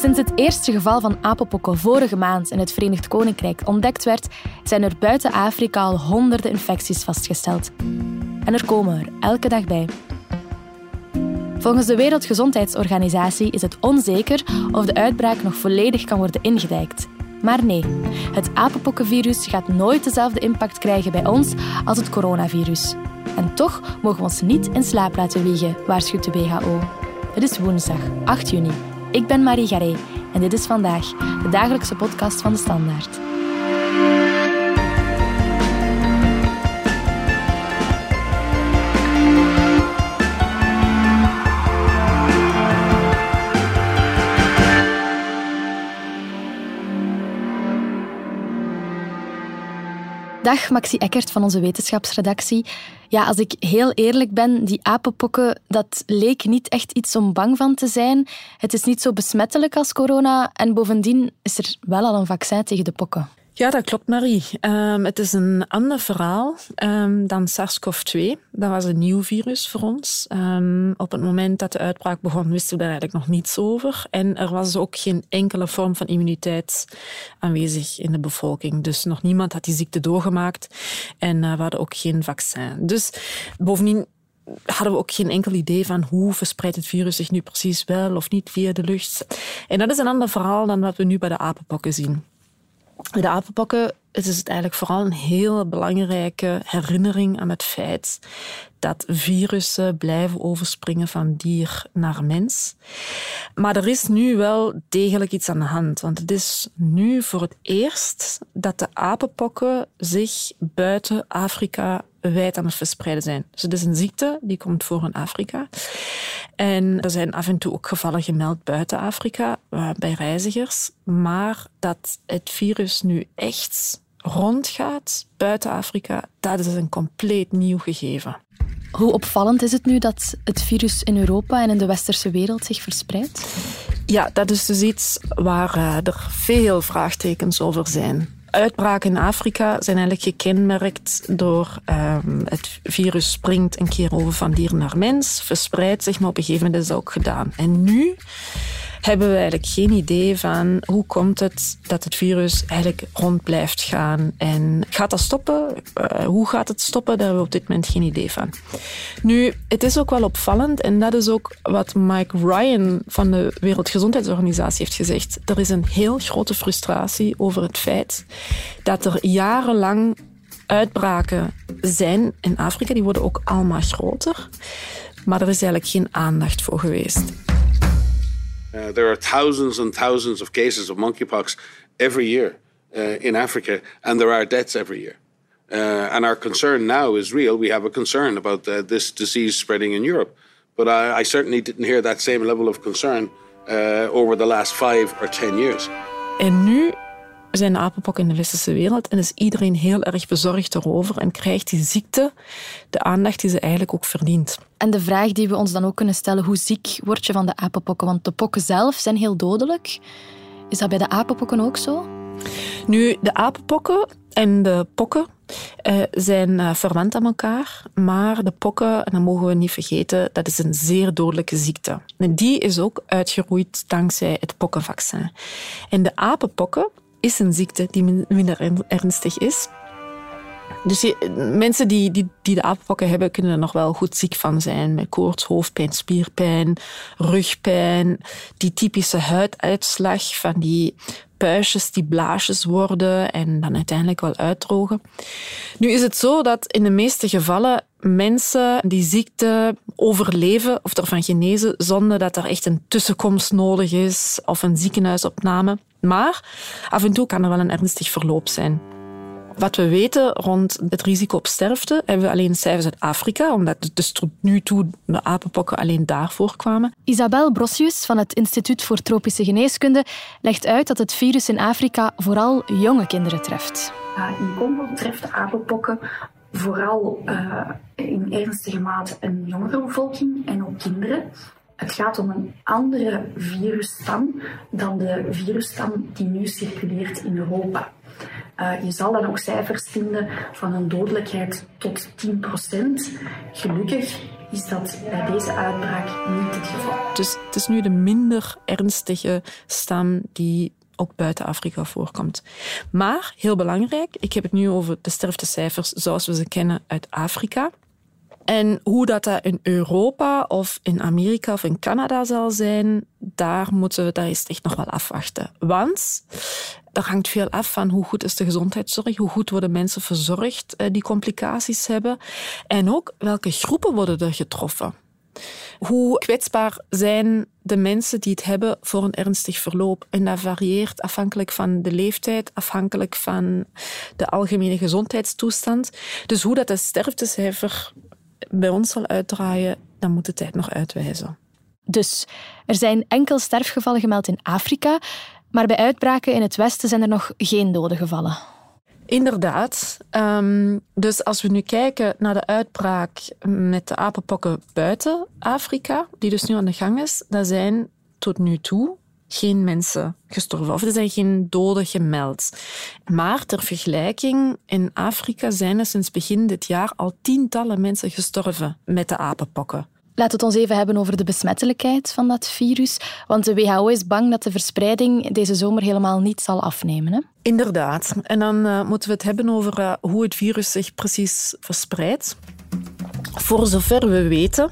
[0.00, 4.28] Sinds het eerste geval van apenpokken vorige maand in het Verenigd Koninkrijk ontdekt werd,
[4.64, 7.70] zijn er buiten Afrika al honderden infecties vastgesteld.
[8.44, 9.88] En er komen er elke dag bij.
[11.58, 14.42] Volgens de Wereldgezondheidsorganisatie is het onzeker
[14.72, 17.08] of de uitbraak nog volledig kan worden ingedijkt.
[17.42, 17.84] Maar nee,
[18.32, 21.52] het apenpokkenvirus gaat nooit dezelfde impact krijgen bij ons
[21.84, 22.94] als het coronavirus.
[23.36, 26.78] En toch mogen we ons niet in slaap laten wiegen, waarschuwt de WHO.
[27.34, 28.89] Het is woensdag, 8 juni.
[29.12, 29.94] Ik ben Marie Garé
[30.34, 31.10] en dit is vandaag
[31.42, 33.18] de dagelijkse podcast van de Standaard.
[50.50, 52.66] Dag, Maxi Eckert van onze wetenschapsredactie.
[53.08, 57.56] Ja, als ik heel eerlijk ben, die apenpokken, dat leek niet echt iets om bang
[57.56, 58.28] van te zijn.
[58.58, 62.64] Het is niet zo besmettelijk als corona en bovendien is er wel al een vaccin
[62.64, 63.28] tegen de pokken.
[63.60, 64.44] Ja, dat klopt, Marie.
[64.60, 68.40] Um, het is een ander verhaal um, dan SARS-CoV-2.
[68.50, 70.26] Dat was een nieuw virus voor ons.
[70.28, 74.06] Um, op het moment dat de uitbraak begon, wisten we daar eigenlijk nog niets over.
[74.10, 76.84] En er was ook geen enkele vorm van immuniteit
[77.38, 78.84] aanwezig in de bevolking.
[78.84, 80.74] Dus nog niemand had die ziekte doorgemaakt.
[81.18, 82.86] En uh, we hadden ook geen vaccin.
[82.86, 83.12] Dus
[83.58, 84.06] bovendien
[84.64, 88.16] hadden we ook geen enkel idee van hoe verspreidt het virus zich nu precies wel
[88.16, 89.26] of niet via de lucht.
[89.68, 92.29] En dat is een ander verhaal dan wat we nu bij de apenpokken zien.
[93.10, 98.18] De apenpokken het is het eigenlijk vooral een heel belangrijke herinnering aan het feit
[98.78, 102.74] dat virussen blijven overspringen van dier naar mens.
[103.54, 107.40] Maar er is nu wel degelijk iets aan de hand, want het is nu voor
[107.40, 113.44] het eerst dat de apenpokken zich buiten Afrika wijd aan het verspreiden zijn.
[113.50, 115.68] Dus het is een ziekte die komt voor in Afrika.
[116.60, 120.90] En er zijn af en toe ook gevallen gemeld buiten Afrika eh, bij reizigers.
[121.04, 128.36] Maar dat het virus nu echt rondgaat buiten Afrika, dat is een compleet nieuw gegeven.
[128.90, 132.64] Hoe opvallend is het nu dat het virus in Europa en in de westerse wereld
[132.64, 133.46] zich verspreidt?
[134.06, 138.39] Ja, dat is dus iets waar uh, er veel vraagtekens over zijn.
[138.50, 144.50] Uitbraken in Afrika zijn eigenlijk gekenmerkt door um, het virus springt een keer over van
[144.50, 147.52] dier naar mens, verspreidt zich, maar op een gegeven moment is dat ook gedaan.
[147.56, 148.14] En nu
[149.00, 153.82] hebben we eigenlijk geen idee van hoe komt het dat het virus eigenlijk rond blijft
[153.82, 154.32] gaan.
[154.36, 155.74] En gaat dat stoppen?
[155.94, 157.18] Uh, hoe gaat het stoppen?
[157.18, 158.50] Daar hebben we op dit moment geen idee van.
[159.22, 163.56] Nu, het is ook wel opvallend en dat is ook wat Mike Ryan van de
[163.60, 165.38] Wereldgezondheidsorganisatie heeft gezegd.
[165.44, 168.24] Er is een heel grote frustratie over het feit
[168.82, 170.18] dat er jarenlang
[170.66, 172.94] uitbraken zijn in Afrika.
[172.94, 174.48] Die worden ook allemaal groter.
[175.24, 177.49] Maar er is eigenlijk geen aandacht voor geweest.
[178.72, 181.56] Uh, there are thousands and thousands of cases of monkeypox
[181.98, 182.56] every year
[182.96, 185.16] uh, in Africa, and there are deaths every year.
[185.70, 187.56] Uh, and our concern now is real.
[187.56, 190.36] We have a concern about uh, this disease spreading in Europe.
[190.76, 193.30] But I, I, certainly didn't hear that same level of concern
[193.68, 195.88] uh, over the last five or ten years.
[196.38, 196.92] En nu
[197.50, 201.30] zijn de apenpokken in de westerse wereld en is iedereen heel erg bezorgd erover en
[201.30, 202.32] krijgt die ziekte
[202.90, 204.58] de aandacht die ze eigenlijk ook verdient.
[204.76, 207.46] En de vraag die we ons dan ook kunnen stellen, hoe ziek word je van
[207.46, 208.06] de apenpokken?
[208.06, 209.98] Want de pokken zelf zijn heel dodelijk.
[210.68, 212.06] Is dat bij de apenpokken ook zo?
[212.86, 215.26] Nu, de apenpokken en de pokken
[215.82, 217.82] uh, zijn uh, verwant aan elkaar.
[217.94, 222.00] Maar de pokken, en dat mogen we niet vergeten, dat is een zeer dodelijke ziekte.
[222.16, 225.30] En die is ook uitgeroeid dankzij het pokkenvaccin.
[225.88, 226.88] En de apenpokken
[227.20, 229.68] is een ziekte die minder ernstig is.
[230.84, 234.60] Dus mensen die, die, die de apenpokken hebben, kunnen er nog wel goed ziek van
[234.60, 234.94] zijn.
[234.94, 236.76] Met koorts, hoofdpijn, spierpijn,
[237.16, 238.20] rugpijn.
[238.56, 240.94] Die typische huiduitslag van die
[241.36, 245.02] puistjes die blaasjes worden en dan uiteindelijk wel uitdrogen.
[245.78, 251.22] Nu is het zo dat in de meeste gevallen mensen die ziekte overleven of ervan
[251.22, 255.78] genezen zonder dat er echt een tussenkomst nodig is of een ziekenhuisopname.
[256.00, 256.44] Maar
[256.88, 258.80] af en toe kan er wel een ernstig verloop zijn.
[259.56, 263.90] Wat we weten rond het risico op sterfte hebben we alleen cijfers uit Afrika, omdat
[263.94, 266.94] dus tot nu toe de apenpokken alleen daar voorkwamen.
[267.04, 270.04] Isabel Brossius van het Instituut voor Tropische Geneeskunde
[270.40, 273.92] legt uit dat het virus in Afrika vooral jonge kinderen treft.
[274.38, 275.98] In Congo treft de apenpokken
[276.52, 281.22] vooral uh, in ernstige mate een jongere bevolking en ook kinderen.
[281.80, 287.92] Het gaat om een andere virusstam dan de virusstam die nu circuleert in Europa.
[288.56, 292.12] Uh, je zal dan ook cijfers vinden van een dodelijkheid tot 10%.
[293.52, 297.14] Gelukkig is dat bij deze uitbraak niet het geval.
[297.14, 302.42] Dus het is nu de minder ernstige stam die ook buiten Afrika voorkomt.
[302.90, 307.06] Maar, heel belangrijk, ik heb het nu over de sterftecijfers zoals we ze kennen uit
[307.10, 307.70] Afrika.
[308.44, 313.68] En hoe dat, dat in Europa of in Amerika of in Canada zal zijn, daar
[313.72, 315.50] moeten we daar is echt nog wel afwachten.
[315.58, 316.24] Want
[316.92, 320.76] dat hangt veel af van hoe goed is de gezondheidszorg, hoe goed worden mensen verzorgd
[320.76, 322.18] eh, die complicaties hebben
[322.66, 324.94] en ook welke groepen worden er getroffen.
[325.78, 330.06] Hoe kwetsbaar zijn de mensen die het hebben voor een ernstig verloop?
[330.10, 333.64] En dat varieert afhankelijk van de leeftijd, afhankelijk van
[334.16, 335.90] de algemene gezondheidstoestand.
[336.26, 337.92] Dus hoe dat sterftecijfer
[338.48, 341.38] bij ons zal uitdraaien, dat moet de tijd nog uitwijzen.
[341.84, 342.26] Dus
[342.66, 344.98] er zijn enkel sterfgevallen gemeld in Afrika,
[345.50, 348.38] maar bij uitbraken in het Westen zijn er nog geen doden gevallen.
[349.06, 349.96] Inderdaad.
[350.10, 356.30] Ehm, dus als we nu kijken naar de uitbraak met de apenpokken buiten Afrika, die
[356.30, 357.88] dus nu aan de gang is, dan zijn
[358.18, 358.96] tot nu toe
[359.32, 362.50] geen mensen gestorven of er zijn geen doden gemeld.
[363.04, 368.78] Maar ter vergelijking, in Afrika zijn er sinds begin dit jaar al tientallen mensen gestorven
[368.84, 369.86] met de apenpokken.
[370.14, 372.96] Laten we het ons even hebben over de besmettelijkheid van dat virus.
[373.26, 377.12] Want de WHO is bang dat de verspreiding deze zomer helemaal niet zal afnemen.
[377.12, 377.20] Hè?
[377.42, 378.14] Inderdaad.
[378.22, 382.36] En dan uh, moeten we het hebben over uh, hoe het virus zich precies verspreidt.
[383.34, 384.70] Voor zover we weten,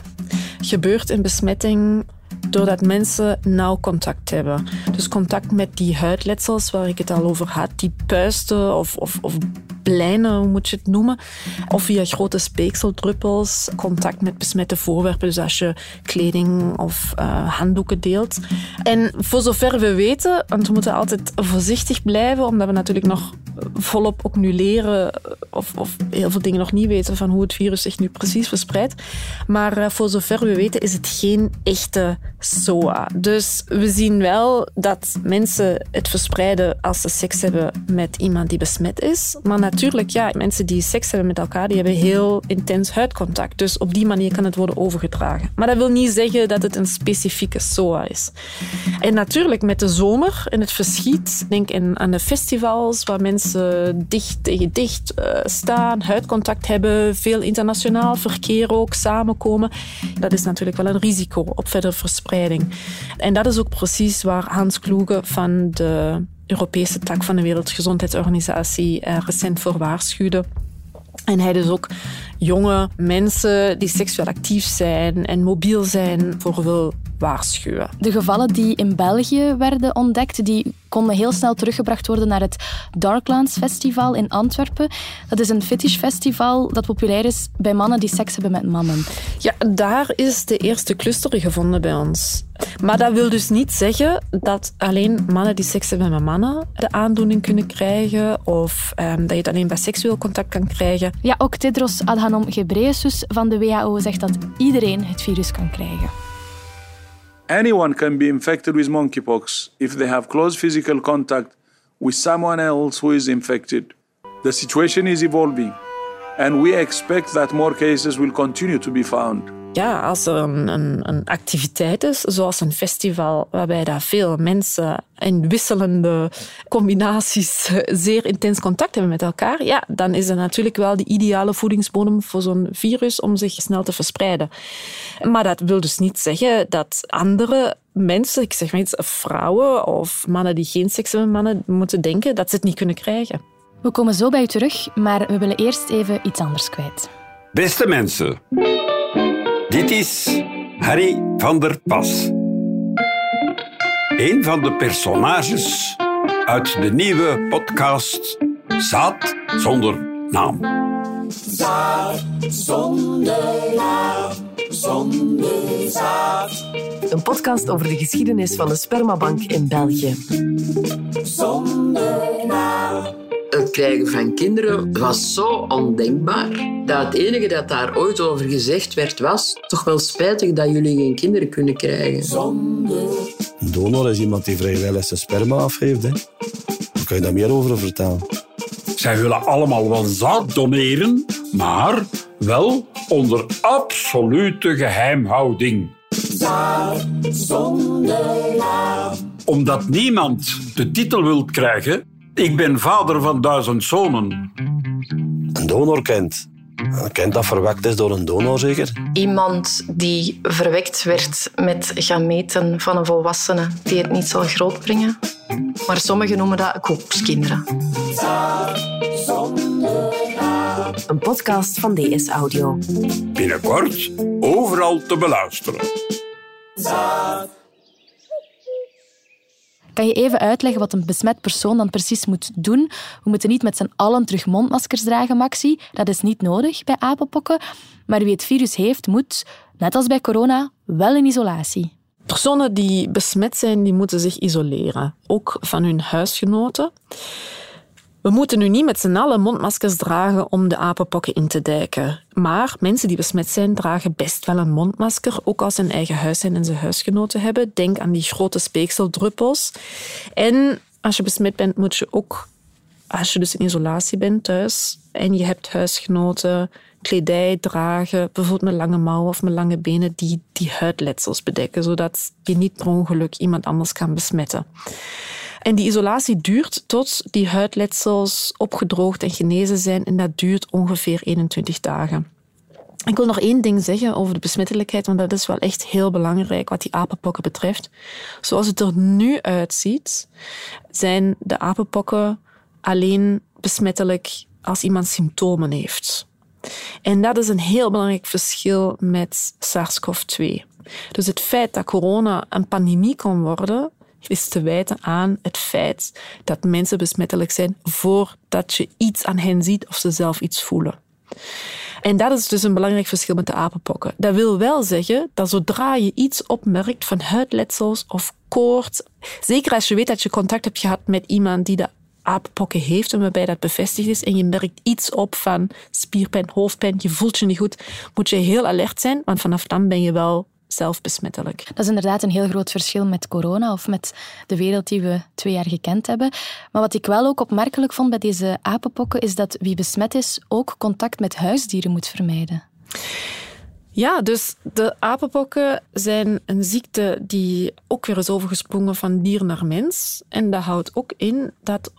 [0.61, 2.07] gebeurt een besmetting
[2.49, 4.67] doordat mensen nauw contact hebben.
[4.93, 9.19] Dus contact met die huidletsels waar ik het al over had, die puisten of, of,
[9.21, 9.37] of
[9.89, 11.19] pleinen, hoe moet je het noemen.
[11.69, 15.29] Of via grote speekseldruppels, contact met besmette voorwerpen.
[15.29, 18.39] Dus als je kleding of uh, handdoeken deelt.
[18.83, 23.33] En voor zover we weten, want we moeten altijd voorzichtig blijven, omdat we natuurlijk nog
[23.75, 25.21] volop ook nu leren
[25.51, 28.49] of, of heel veel dingen nog niet weten van hoe het virus zich nu precies
[28.49, 29.03] verspreidt.
[29.47, 33.09] Maar uh, voor zover we weten is het geen echte SOA.
[33.15, 38.59] Dus we zien wel dat mensen het verspreiden als ze seks hebben met iemand die
[38.59, 39.37] besmet is.
[39.43, 43.59] Maar natuurlijk, ja, mensen die seks hebben met elkaar, die hebben heel intens huidcontact.
[43.59, 45.51] Dus op die manier kan het worden overgedragen.
[45.55, 48.31] Maar dat wil niet zeggen dat het een specifieke SOA is.
[49.01, 54.45] En natuurlijk met de zomer en het verschiet, denk aan de festivals waar mensen dicht
[54.45, 59.71] tegen dicht uh, staan, huidcontact hebben, veel internationaal verkeer ook samenkomen.
[60.21, 62.28] Dat is natuurlijk wel een risico op verdere verspreiding.
[63.17, 69.07] En dat is ook precies waar Hans Kloege van de Europese tak van de Wereldgezondheidsorganisatie
[69.07, 70.45] uh, recent voor waarschuwde.
[71.25, 71.89] En hij dus ook
[72.39, 77.89] jonge mensen die seksueel actief zijn en mobiel zijn voor wil waarschuwen.
[77.99, 82.57] De gevallen die in België werden ontdekt, die konden heel snel teruggebracht worden naar het
[82.99, 84.91] Darklands Festival in Antwerpen.
[85.29, 89.05] Dat is een fetishfestival dat populair is bij mannen die seks hebben met mannen.
[89.39, 92.45] Ja, daar is de eerste cluster gevonden bij ons.
[92.83, 96.91] Maar dat wil dus niet zeggen dat alleen mannen die seks hebben met mannen de
[96.91, 101.13] aandoening kunnen krijgen of um, dat je het alleen bij seksueel contact kan krijgen.
[101.23, 106.28] Ja, ook Tedros Adhanom Ghebreyesus van de WHO zegt dat iedereen het virus kan krijgen.
[107.49, 111.57] Anyone can be infected with monkeypox if they have close physical contact
[111.99, 113.95] with someone else who is infected.
[114.45, 115.75] The situation is evolving,
[116.37, 120.69] and we expect that more cases will continue to be found ja, als er een,
[120.69, 126.31] een, een, activiteit is, zoals een festival, waarbij daar veel mensen in wisselende
[126.69, 127.71] combinaties
[128.05, 132.23] zeer intens contact hebben met elkaar, ja, dan is dat natuurlijk wel de ideale voedingsbodem
[132.23, 134.51] voor zo'n virus om zich snel te verspreiden.
[135.23, 140.27] Maar dat wil dus niet zeggen dat andere mensen, ik zeg maar iets, vrouwen of
[140.29, 143.41] mannen die geen seks hebben met mannen, moeten denken dat ze het niet kunnen krijgen.
[143.83, 147.09] We komen zo bij u terug, maar we willen eerst even iets anders kwijt.
[147.53, 148.39] Beste mensen.
[149.69, 150.43] Dit is
[150.79, 152.31] Harry van der Pas.
[154.17, 155.97] Een van de personages
[156.45, 158.39] uit de nieuwe podcast
[158.79, 160.61] Zaad zonder naam.
[161.31, 164.33] Zaad zonder naam,
[164.69, 166.65] zonder zaad.
[167.11, 170.15] Een podcast over de geschiedenis van de spermabank in België.
[171.23, 173.28] Zonder naam
[173.59, 176.49] het krijgen van kinderen was zo ondenkbaar
[176.87, 180.97] dat het enige dat daar ooit over gezegd werd was toch wel spijtig dat jullie
[180.97, 182.39] geen kinderen kunnen krijgen.
[183.59, 186.03] Een donor is iemand die vrijwillig zijn sperma afgeeft.
[186.03, 186.11] Hè.
[187.05, 188.21] Kan je daar meer over vertellen.
[188.97, 192.07] Zij willen allemaal wel zaad doneren, maar
[192.39, 195.91] wel onder absolute geheimhouding.
[196.11, 199.17] Zaad zonder naam.
[199.45, 204.53] Omdat niemand de titel wil krijgen ik ben vader van duizend zonen.
[205.53, 206.49] Een donor kent.
[206.77, 208.93] Een kind dat verwekt is door een donor, zeker?
[209.13, 215.19] Iemand die verwekt werd met gameten van een volwassene die het niet zal grootbrengen.
[215.87, 217.65] Maar sommigen noemen dat koekskinderen.
[221.07, 222.79] Een podcast van DS Audio.
[223.33, 225.81] Binnenkort overal te beluisteren.
[229.99, 232.91] Kan je even uitleggen wat een besmet persoon dan precies moet doen?
[233.25, 235.79] We moeten niet met z'n allen terug mondmaskers dragen, Maxi.
[235.93, 237.59] Dat is niet nodig bij apenpokken.
[238.07, 239.47] Maar wie het virus heeft, moet,
[239.79, 241.93] net als bij corona, wel in isolatie.
[242.27, 245.15] Personen die besmet zijn, die moeten zich isoleren.
[245.27, 246.93] Ook van hun huisgenoten.
[248.29, 252.21] We moeten nu niet met z'n allen mondmaskers dragen om de apenpokken in te dijken.
[252.33, 256.15] Maar mensen die besmet zijn, dragen best wel een mondmasker, ook als ze een eigen
[256.15, 257.71] huis zijn en ze huisgenoten hebben.
[257.75, 259.73] Denk aan die grote speekseldruppels.
[260.35, 262.49] En als je besmet bent, moet je ook,
[263.07, 266.71] als je dus in isolatie bent thuis en je hebt huisgenoten,
[267.03, 272.33] kledij dragen, bijvoorbeeld met lange mouwen of met lange benen, die die huidletsels bedekken, zodat
[272.43, 274.67] je niet per ongeluk iemand anders kan besmetten.
[275.59, 280.05] En die isolatie duurt tot die huidletsels opgedroogd en genezen zijn.
[280.05, 282.27] En dat duurt ongeveer 21 dagen.
[283.05, 286.11] Ik wil nog één ding zeggen over de besmettelijkheid, want dat is wel echt heel
[286.11, 287.91] belangrijk wat die apenpokken betreft.
[288.41, 290.29] Zoals het er nu uitziet,
[290.91, 292.41] zijn de apenpokken
[292.81, 296.27] alleen besmettelijk als iemand symptomen heeft.
[297.03, 300.45] En dat is een heel belangrijk verschil met SARS-CoV-2.
[301.13, 303.91] Dus het feit dat corona een pandemie kon worden,
[304.31, 309.63] is te wijten aan het feit dat mensen besmettelijk zijn voordat je iets aan hen
[309.63, 310.99] ziet of ze zelf iets voelen.
[312.01, 314.15] En dat is dus een belangrijk verschil met de apenpokken.
[314.17, 319.03] Dat wil wel zeggen dat zodra je iets opmerkt van huidletsels of koorts,
[319.41, 321.89] zeker als je weet dat je contact hebt gehad met iemand die de
[322.23, 326.95] apenpokken heeft en waarbij dat bevestigd is en je merkt iets op van spierpijn, hoofdpijn,
[326.99, 327.77] je voelt je niet goed,
[328.15, 331.67] moet je heel alert zijn, want vanaf dan ben je wel zelf besmettelijk.
[331.67, 334.15] Dat is inderdaad een heel groot verschil met corona of met
[334.47, 336.31] de wereld die we twee jaar gekend hebben.
[336.73, 340.41] Maar wat ik wel ook opmerkelijk vond bij deze apenpokken is dat wie besmet is
[340.49, 342.63] ook contact met huisdieren moet vermijden.
[343.91, 349.67] Ja, dus de apenpokken zijn een ziekte die ook weer is overgesprongen van dier naar
[349.67, 350.23] mens.
[350.29, 351.93] En dat houdt ook in dat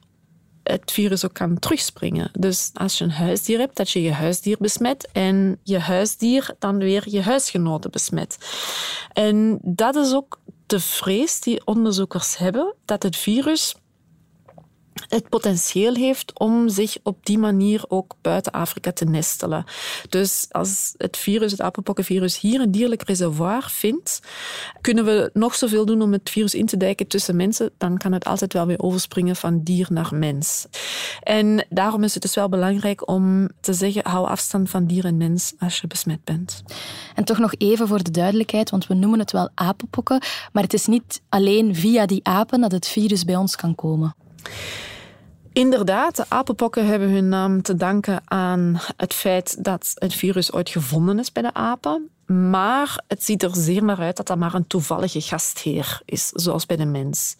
[0.71, 2.31] het virus ook kan terugspringen.
[2.39, 6.77] Dus als je een huisdier hebt, dat je je huisdier besmet en je huisdier dan
[6.77, 8.37] weer je huisgenoten besmet.
[9.13, 13.75] En dat is ook de vrees die onderzoekers hebben, dat het virus
[15.09, 19.65] het potentieel heeft om zich op die manier ook buiten Afrika te nestelen.
[20.09, 24.19] Dus als het virus, het apenpokkenvirus, hier een dierlijk reservoir vindt,
[24.81, 28.11] kunnen we nog zoveel doen om het virus in te dijken tussen mensen, dan kan
[28.11, 30.67] het altijd wel weer overspringen van dier naar mens.
[31.23, 35.17] En daarom is het dus wel belangrijk om te zeggen, hou afstand van dier en
[35.17, 36.63] mens als je besmet bent.
[37.15, 40.73] En toch nog even voor de duidelijkheid, want we noemen het wel apenpokken, maar het
[40.73, 44.15] is niet alleen via die apen dat het virus bij ons kan komen.
[45.59, 50.69] Inderdaad, de apenpokken hebben hun naam te danken aan het feit dat het virus ooit
[50.69, 52.09] gevonden is bij de apen.
[52.25, 56.65] Maar het ziet er zeer naar uit dat dat maar een toevallige gastheer is, zoals
[56.65, 57.35] bij de mens.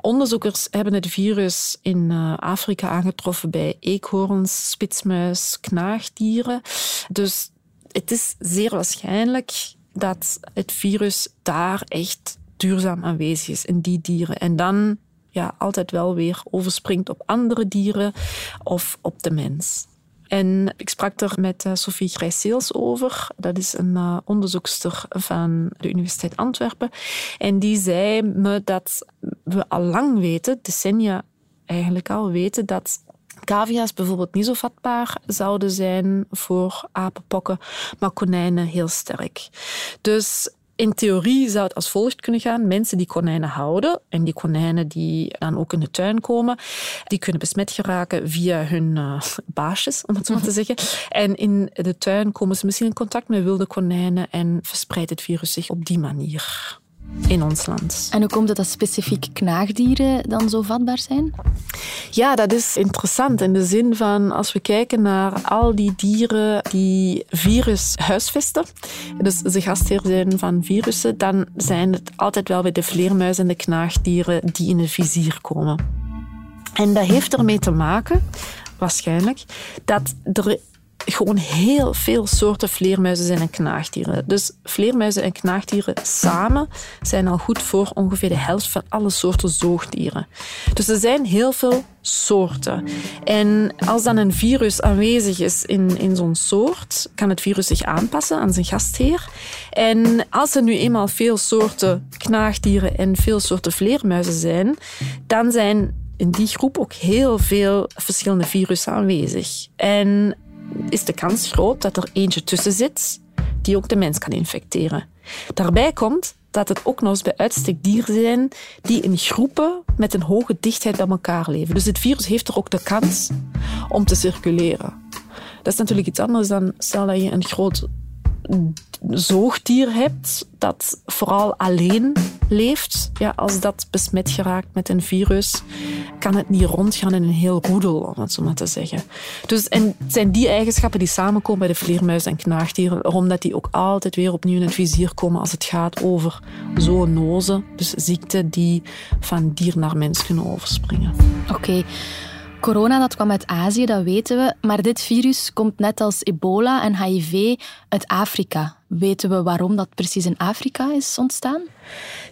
[0.00, 6.60] Onderzoekers hebben het virus in eh, Afrika aangetroffen bij eekhoorns, spitsmuis, knaagdieren.
[7.08, 7.50] Dus
[7.92, 9.52] het is zeer waarschijnlijk
[9.92, 14.36] dat het virus daar echt duurzaam aanwezig is, in die dieren.
[14.36, 14.98] En dan
[15.34, 18.12] ja, altijd wel weer overspringt op andere dieren
[18.62, 19.86] of op de mens.
[20.28, 23.28] En ik sprak er met uh, Sophie Grijseels over.
[23.36, 26.90] Dat is een uh, onderzoekster van de Universiteit Antwerpen.
[27.38, 29.06] En die zei me dat
[29.44, 31.22] we al lang weten, decennia
[31.66, 33.04] eigenlijk al weten, dat
[33.44, 37.58] Cavia's bijvoorbeeld niet zo vatbaar zouden zijn voor apenpokken,
[37.98, 39.48] maar konijnen heel sterk.
[40.00, 42.66] Dus in theorie zou het als volgt kunnen gaan.
[42.66, 46.58] Mensen die konijnen houden en die konijnen die dan ook in de tuin komen,
[47.04, 50.76] die kunnen besmet geraken via hun uh, baasjes, om het zo maar te zeggen.
[51.08, 55.20] En in de tuin komen ze misschien in contact met wilde konijnen en verspreidt het
[55.20, 56.82] virus zich op die manier
[57.28, 58.08] in ons land.
[58.12, 61.34] En hoe komt het dat specifiek knaagdieren dan zo vatbaar zijn?
[62.10, 66.62] Ja, dat is interessant in de zin van als we kijken naar al die dieren
[66.70, 68.64] die virus huisvesten,
[69.22, 73.48] dus ze gastheer zijn van virussen, dan zijn het altijd wel weer de vleermuizen en
[73.48, 75.78] de knaagdieren die in het vizier komen.
[76.74, 78.22] En dat heeft ermee te maken,
[78.78, 79.44] waarschijnlijk,
[79.84, 80.58] dat er
[81.04, 84.24] gewoon heel veel soorten vleermuizen zijn en knaagdieren.
[84.26, 86.68] Dus vleermuizen en knaagdieren samen
[87.02, 90.26] zijn al goed voor ongeveer de helft van alle soorten zoogdieren.
[90.74, 92.84] Dus er zijn heel veel soorten.
[93.24, 97.82] En als dan een virus aanwezig is in, in zo'n soort, kan het virus zich
[97.82, 99.28] aanpassen aan zijn gastheer.
[99.70, 104.76] En als er nu eenmaal veel soorten knaagdieren en veel soorten vleermuizen zijn,
[105.26, 109.66] dan zijn in die groep ook heel veel verschillende virussen aanwezig.
[109.76, 110.36] En
[110.88, 113.20] is de kans groot dat er eentje tussen zit
[113.62, 115.08] die ook de mens kan infecteren.
[115.54, 118.48] Daarbij komt dat het ook nog eens bij uitstek dieren zijn
[118.82, 121.74] die in groepen met een hoge dichtheid bij elkaar leven.
[121.74, 123.30] Dus het virus heeft er ook de kans
[123.88, 125.02] om te circuleren.
[125.62, 127.86] Dat is natuurlijk iets anders dan stel dat je een groot
[129.08, 132.12] zoogdier hebt dat vooral alleen
[132.48, 135.62] leeft, ja, als dat besmet geraakt met een virus,
[136.18, 139.02] kan het niet rondgaan in een heel roedel, om het zo maar te zeggen.
[139.46, 143.68] Dus, en zijn die eigenschappen die samenkomen bij de vleermuizen en knaagdieren, omdat die ook
[143.70, 146.40] altijd weer opnieuw in het vizier komen als het gaat over
[146.76, 148.82] zoonozen, dus ziekten die
[149.20, 151.14] van dier naar mens kunnen overspringen.
[151.50, 151.84] Oké.
[152.64, 154.54] Corona dat kwam uit Azië, dat weten we.
[154.66, 158.76] Maar dit virus komt net als ebola en HIV uit Afrika.
[158.86, 161.62] Weten we waarom dat precies in Afrika is ontstaan?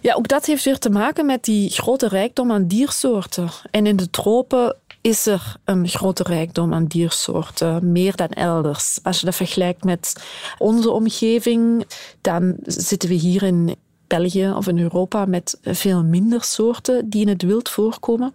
[0.01, 3.49] Ja, ook dat heeft weer te maken met die grote rijkdom aan diersoorten.
[3.71, 8.99] En in de tropen is er een grote rijkdom aan diersoorten, meer dan elders.
[9.03, 10.23] Als je dat vergelijkt met
[10.57, 11.87] onze omgeving,
[12.21, 13.75] dan zitten we hier in
[14.07, 18.33] België of in Europa met veel minder soorten die in het wild voorkomen.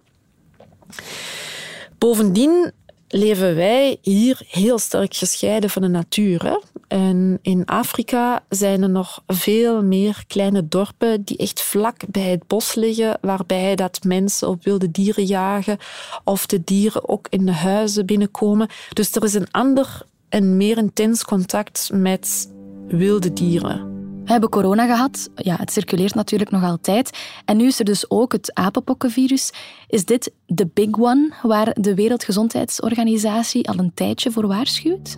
[1.99, 2.71] Bovendien
[3.07, 6.59] leven wij hier heel sterk gescheiden van de natuur.
[6.87, 12.47] En in Afrika zijn er nog veel meer kleine dorpen die echt vlak bij het
[12.47, 15.77] bos liggen, waarbij dat mensen op wilde dieren jagen
[16.23, 18.69] of de dieren ook in de huizen binnenkomen.
[18.93, 22.51] Dus er is een ander en meer intens contact met
[22.87, 23.98] wilde dieren.
[24.29, 25.29] We hebben corona gehad.
[25.35, 27.17] Ja, het circuleert natuurlijk nog altijd.
[27.45, 29.51] En nu is er dus ook het apenpokkenvirus.
[29.87, 35.17] Is dit de big one waar de Wereldgezondheidsorganisatie al een tijdje voor waarschuwt?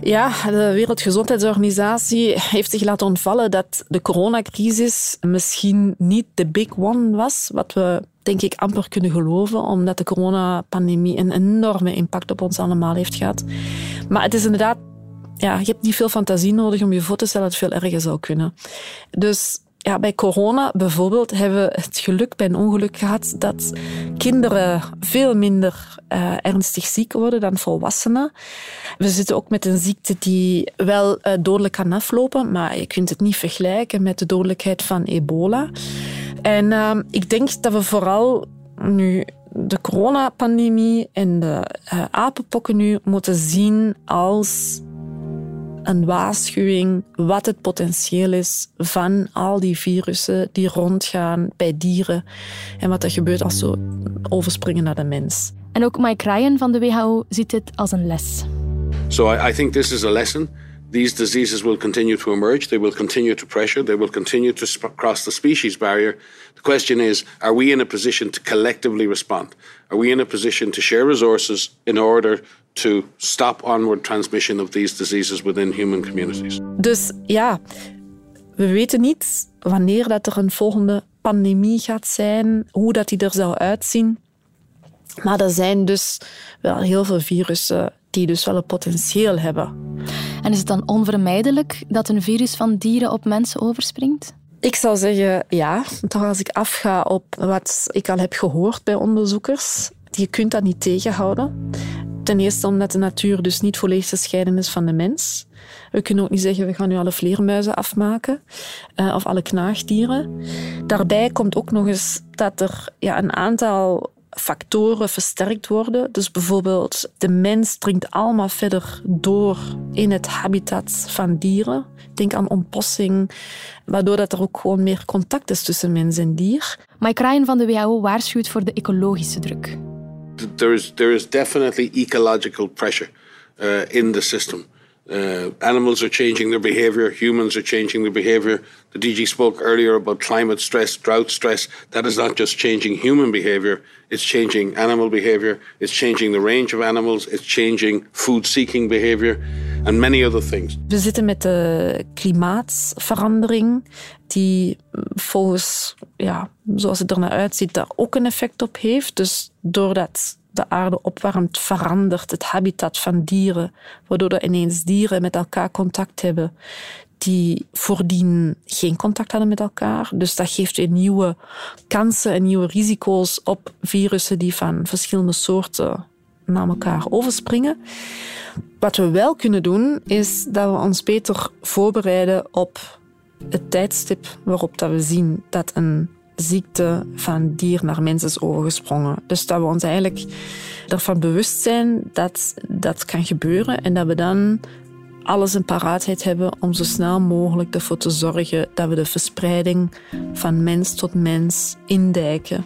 [0.00, 7.16] Ja, de Wereldgezondheidsorganisatie heeft zich laten ontvallen dat de coronacrisis misschien niet de big one
[7.16, 12.40] was, wat we denk ik amper kunnen geloven, omdat de coronapandemie een enorme impact op
[12.40, 13.44] ons allemaal heeft gehad.
[14.08, 14.76] Maar het is inderdaad
[15.40, 17.80] ja, je hebt niet veel fantasie nodig om je voor te stellen dat het veel
[17.80, 18.54] erger zou kunnen.
[19.10, 23.72] Dus ja, bij corona bijvoorbeeld hebben we het geluk bij een ongeluk gehad dat
[24.16, 28.32] kinderen veel minder uh, ernstig ziek worden dan volwassenen.
[28.98, 33.08] We zitten ook met een ziekte die wel uh, dodelijk kan aflopen, maar je kunt
[33.08, 35.70] het niet vergelijken met de dodelijkheid van ebola.
[36.42, 38.46] En uh, ik denk dat we vooral
[38.82, 41.62] nu de coronapandemie en de
[42.10, 44.80] apenpokken nu moeten zien als
[45.82, 52.24] een waarschuwing wat het potentieel is van al die virussen die rondgaan bij dieren
[52.78, 53.74] en wat er gebeurt als ze
[54.28, 55.52] overspringen naar de mens.
[55.72, 58.44] En ook Mike Ryan van de WHO ziet dit als een les.
[59.08, 60.48] So I, I think this is a lesson.
[60.90, 62.68] These diseases will continue to emerge.
[62.68, 63.82] They will continue to pressure.
[63.84, 66.18] They will continue to cross the species barrier.
[66.54, 69.54] The question is, are we in a position to collectively respond?
[69.90, 74.70] Are we in a position to share resources in order to stop onward transmission of
[74.70, 76.60] these diseases within human communities.
[76.76, 77.60] Dus ja,
[78.56, 83.32] we weten niet wanneer dat er een volgende pandemie gaat zijn, hoe dat die er
[83.32, 84.18] zou uitzien.
[85.22, 86.20] Maar er zijn dus
[86.60, 89.88] wel heel veel virussen die dus wel een potentieel hebben.
[90.42, 94.34] En is het dan onvermijdelijk dat een virus van dieren op mensen overspringt?
[94.60, 95.84] Ik zou zeggen ja.
[96.08, 100.62] Toch als ik afga op wat ik al heb gehoord bij onderzoekers, je kunt dat
[100.62, 101.70] niet tegenhouden.
[102.22, 105.46] Ten eerste omdat de natuur dus niet volledig te scheiden is van de mens.
[105.90, 108.42] We kunnen ook niet zeggen, we gaan nu alle vleermuizen afmaken
[108.96, 110.42] uh, of alle knaagdieren.
[110.86, 116.12] Daarbij komt ook nog eens dat er ja, een aantal factoren versterkt worden.
[116.12, 119.58] Dus bijvoorbeeld de mens dringt allemaal verder door
[119.92, 121.86] in het habitat van dieren.
[122.14, 123.30] Denk aan ontbossing,
[123.84, 126.78] waardoor dat er ook gewoon meer contact is tussen mens en dier.
[126.98, 129.78] Mike Ryan van de WHO waarschuwt voor de ecologische druk.
[130.56, 133.10] there is there is definitely ecological pressure
[133.62, 134.64] uh, in the system.
[135.10, 138.62] Uh, animals are changing their behavior, humans are changing their behavior.
[138.92, 141.68] The DG spoke earlier about climate stress, drought stress.
[141.90, 146.72] That is not just changing human behavior, it's changing animal behavior, it's changing the range
[146.72, 149.40] of animals, it's changing food seeking behavior,
[149.84, 150.76] and many other things.
[150.88, 153.84] We zitten met de klimaatverandering,
[154.26, 154.76] die
[155.14, 159.16] volgens, ja, zoals het er naar uitziet, daar ook een effect op heeft.
[159.16, 163.74] Dus doordat de aarde opwarmt, verandert het habitat van dieren,
[164.06, 166.52] waardoor er ineens dieren met elkaar contact hebben
[167.18, 170.10] die voordien geen contact hadden met elkaar.
[170.14, 171.36] Dus dat geeft weer nieuwe
[171.88, 176.06] kansen en nieuwe risico's op virussen die van verschillende soorten
[176.44, 177.80] naar elkaar overspringen.
[178.78, 182.98] Wat we wel kunnen doen, is dat we ons beter voorbereiden op
[183.50, 186.10] het tijdstip waarop dat we zien dat een
[186.40, 189.16] ziekte van dier naar mens is overgesprongen.
[189.26, 190.24] Dus dat we ons eigenlijk
[190.88, 194.60] ervan bewust zijn dat dat kan gebeuren en dat we dan
[195.22, 199.90] alles in paraatheid hebben om zo snel mogelijk ervoor te zorgen dat we de verspreiding
[200.32, 202.64] van mens tot mens indijken.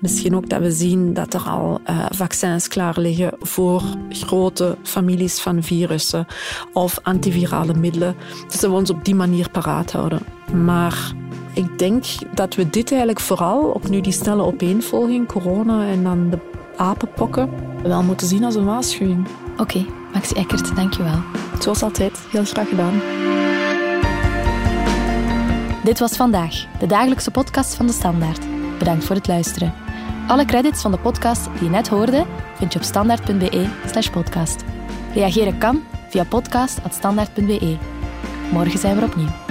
[0.00, 5.40] Misschien ook dat we zien dat er al uh, vaccins klaar liggen voor grote families
[5.40, 6.26] van virussen
[6.72, 8.16] of antivirale middelen.
[8.48, 10.20] Dus dat we ons op die manier paraat houden.
[10.64, 11.12] Maar
[11.52, 16.30] ik denk dat we dit eigenlijk vooral, ook nu die snelle opeenvolging, corona en dan
[16.30, 16.38] de
[16.76, 17.50] apenpokken,
[17.82, 19.26] wel moeten zien als een waarschuwing.
[19.56, 21.18] Oké, Maxi Eckert, dankjewel.
[21.60, 23.00] Zoals altijd, heel graag gedaan.
[25.84, 28.44] Dit was vandaag, de dagelijkse podcast van de Standaard.
[28.78, 29.74] Bedankt voor het luisteren.
[30.28, 33.68] Alle credits van de podcast die je net hoorde vind je op standaard.be
[34.12, 34.64] podcast.
[35.14, 37.76] Reageren kan via podcast.standaard.be.
[38.52, 39.49] Morgen zijn we opnieuw.